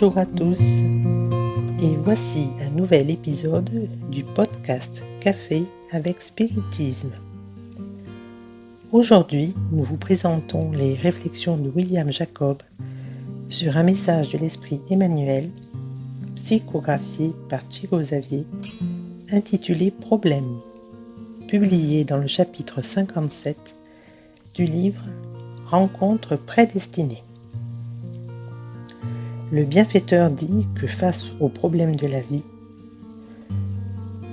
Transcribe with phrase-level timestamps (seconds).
[0.00, 0.60] Bonjour à tous
[1.82, 7.10] et voici un nouvel épisode du podcast Café avec Spiritisme.
[8.92, 12.62] Aujourd'hui, nous vous présentons les réflexions de William Jacob
[13.48, 15.50] sur un message de l'esprit Emmanuel,
[16.36, 18.46] psychographié par Chico Xavier,
[19.32, 20.60] intitulé Problème,
[21.48, 23.74] publié dans le chapitre 57
[24.54, 25.02] du livre
[25.66, 27.24] Rencontre prédestinée.
[29.50, 32.44] Le bienfaiteur dit que face aux problèmes de la vie,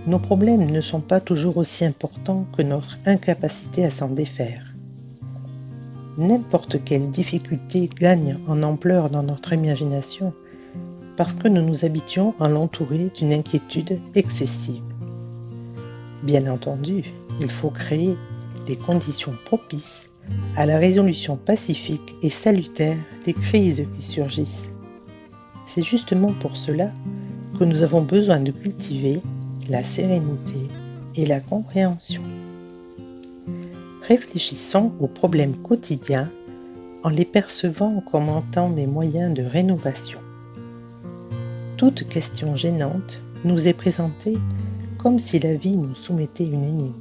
[0.08, 4.76] nos problèmes ne sont pas toujours aussi importants que notre incapacité à s'en défaire.
[6.18, 10.34] N'importe quelle difficulté gagne en ampleur dans notre imagination
[11.16, 14.84] parce que nous nous habituons à l'entourer d'une inquiétude excessive.
[16.24, 17.06] Bien entendu,
[17.40, 18.18] il faut créer
[18.68, 20.10] des conditions propices
[20.58, 24.70] à la résolution pacifique et salutaire des crises qui surgissent
[25.68, 26.92] c'est justement pour cela
[27.58, 29.22] que nous avons besoin de cultiver
[29.70, 30.70] la sérénité
[31.16, 32.22] et la compréhension.
[34.08, 36.30] Réfléchissons aux problèmes quotidiens
[37.04, 40.20] en les percevant comme étant des moyens de rénovation.
[41.78, 44.38] Toute question gênante nous est présentée
[44.98, 46.94] comme si la vie nous soumettait une énigme.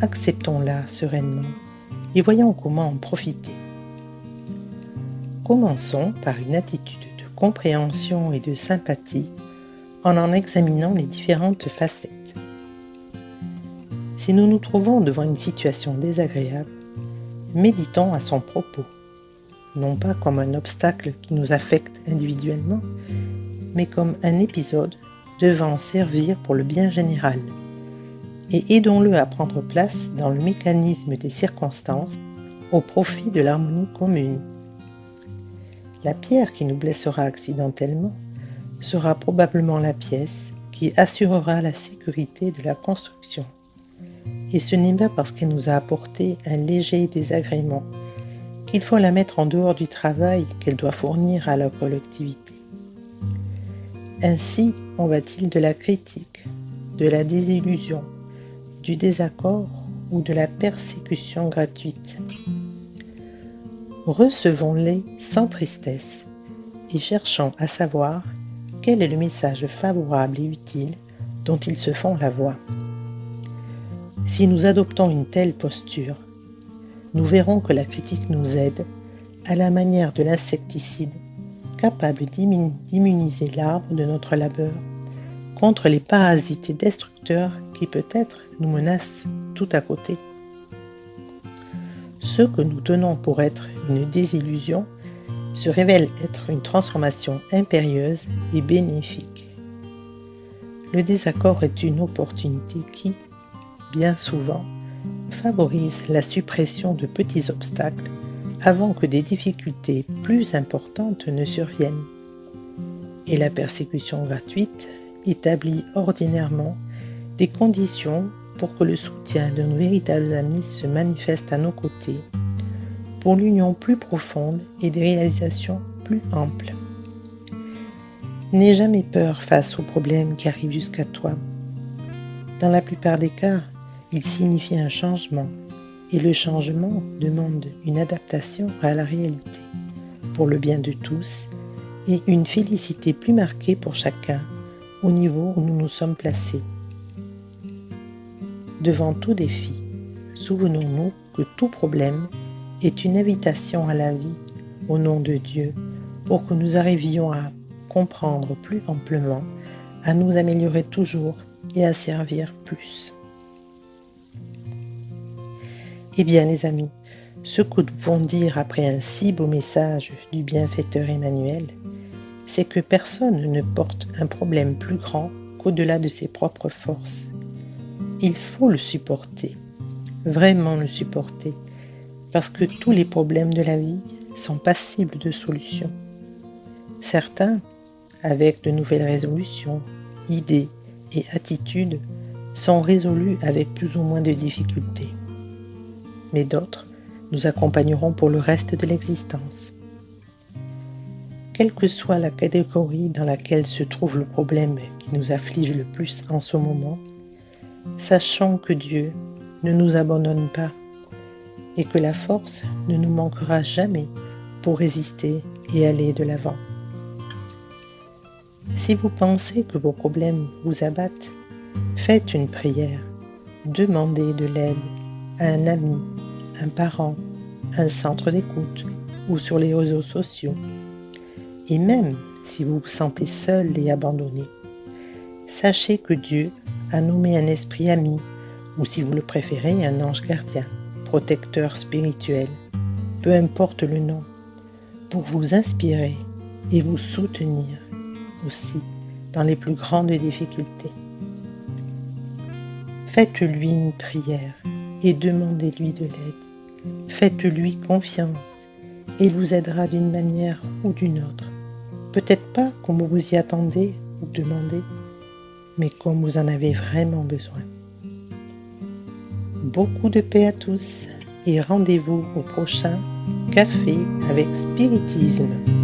[0.00, 1.48] Acceptons-la sereinement
[2.14, 3.52] et voyons comment en profiter.
[5.44, 7.11] Commençons par une attitude
[7.42, 9.28] compréhension et de sympathie
[10.04, 12.36] en en examinant les différentes facettes.
[14.16, 16.70] Si nous nous trouvons devant une situation désagréable,
[17.52, 18.84] méditons à son propos,
[19.74, 22.80] non pas comme un obstacle qui nous affecte individuellement,
[23.74, 24.94] mais comme un épisode
[25.40, 27.40] devant servir pour le bien général,
[28.52, 32.14] et aidons-le à prendre place dans le mécanisme des circonstances
[32.70, 34.51] au profit de l'harmonie commune.
[36.04, 38.12] La pierre qui nous blessera accidentellement
[38.80, 43.46] sera probablement la pièce qui assurera la sécurité de la construction.
[44.52, 47.84] Et ce n'est pas parce qu'elle nous a apporté un léger désagrément
[48.66, 52.54] qu'il faut la mettre en dehors du travail qu'elle doit fournir à la collectivité.
[54.22, 56.44] Ainsi en va-t-il de la critique,
[56.98, 58.02] de la désillusion,
[58.82, 59.68] du désaccord
[60.10, 62.18] ou de la persécution gratuite?
[64.06, 66.24] Recevons-les sans tristesse
[66.94, 68.22] et cherchons à savoir
[68.82, 70.94] quel est le message favorable et utile
[71.44, 72.56] dont ils se font la voix.
[74.26, 76.16] Si nous adoptons une telle posture,
[77.14, 78.84] nous verrons que la critique nous aide,
[79.44, 81.12] à la manière de l'insecticide,
[81.76, 84.72] capable d'immuniser l'arbre de notre labeur
[85.56, 89.24] contre les parasites destructeurs qui peut-être nous menacent
[89.54, 90.16] tout à côté.
[92.22, 94.86] Ce que nous tenons pour être une désillusion
[95.54, 99.50] se révèle être une transformation impérieuse et bénéfique.
[100.94, 103.12] Le désaccord est une opportunité qui,
[103.92, 104.64] bien souvent,
[105.30, 108.10] favorise la suppression de petits obstacles
[108.60, 112.04] avant que des difficultés plus importantes ne surviennent.
[113.26, 114.88] Et la persécution gratuite
[115.26, 116.76] établit ordinairement
[117.36, 118.30] des conditions
[118.62, 122.20] pour que le soutien de nos véritables amis se manifeste à nos côtés,
[123.18, 126.72] pour l'union plus profonde et des réalisations plus amples.
[128.52, 131.32] N'aie jamais peur face aux problèmes qui arrivent jusqu'à toi.
[132.60, 133.62] Dans la plupart des cas,
[134.12, 135.48] ils signifient un changement,
[136.12, 139.58] et le changement demande une adaptation à la réalité,
[140.34, 141.48] pour le bien de tous,
[142.06, 144.40] et une félicité plus marquée pour chacun
[145.02, 146.62] au niveau où nous nous sommes placés.
[148.82, 149.80] Devant tout défi,
[150.34, 152.26] souvenons-nous que tout problème
[152.82, 154.34] est une invitation à la vie
[154.88, 155.72] au nom de Dieu
[156.24, 157.52] pour que nous arrivions à
[157.88, 159.44] comprendre plus amplement,
[160.02, 161.36] à nous améliorer toujours
[161.76, 163.14] et à servir plus.
[166.18, 166.90] Eh bien les amis,
[167.44, 171.66] ce que nous pouvons dire après un si beau message du bienfaiteur Emmanuel,
[172.46, 177.28] c'est que personne ne porte un problème plus grand qu'au-delà de ses propres forces
[178.22, 179.56] il faut le supporter,
[180.24, 181.52] vraiment le supporter,
[182.30, 183.98] parce que tous les problèmes de la vie
[184.36, 185.90] sont passibles de solutions.
[187.00, 187.58] Certains,
[188.22, 189.82] avec de nouvelles résolutions,
[190.30, 190.68] idées
[191.12, 191.98] et attitudes,
[192.54, 195.08] sont résolus avec plus ou moins de difficultés.
[196.32, 196.86] Mais d'autres
[197.32, 199.72] nous accompagneront pour le reste de l'existence.
[201.54, 205.84] Quelle que soit la catégorie dans laquelle se trouve le problème qui nous afflige le
[205.84, 206.98] plus en ce moment,
[207.96, 209.12] sachant que Dieu
[209.62, 210.70] ne nous abandonne pas
[211.76, 214.08] et que la force ne nous manquera jamais
[214.62, 215.42] pour résister
[215.74, 216.56] et aller de l'avant.
[218.76, 221.32] Si vous pensez que vos problèmes vous abattent,
[221.96, 223.00] faites une prière.
[223.64, 224.76] Demandez de l'aide
[225.38, 225.96] à un ami,
[226.60, 227.16] un parent,
[227.78, 228.84] un centre d'écoute
[229.28, 230.54] ou sur les réseaux sociaux.
[231.68, 234.44] Et même si vous vous sentez seul et abandonné,
[235.46, 236.50] sachez que Dieu
[236.92, 238.18] a nommé un esprit ami,
[238.78, 240.64] ou si vous le préférez, un ange gardien,
[241.04, 242.48] protecteur spirituel,
[243.22, 244.22] peu importe le nom,
[245.10, 246.16] pour vous inspirer
[246.70, 247.78] et vous soutenir
[248.46, 248.80] aussi
[249.32, 250.92] dans les plus grandes difficultés.
[253.06, 254.54] Faites-lui une prière
[255.02, 257.08] et demandez-lui de l'aide.
[257.08, 258.66] Faites-lui confiance
[259.20, 261.44] et il vous aidera d'une manière ou d'une autre.
[262.12, 264.82] Peut-être pas comme vous y attendez ou demandez,
[265.78, 267.60] mais comme vous en avez vraiment besoin.
[269.62, 271.08] Beaucoup de paix à tous
[271.46, 272.98] et rendez-vous au prochain
[273.52, 273.98] Café
[274.30, 275.81] avec Spiritisme.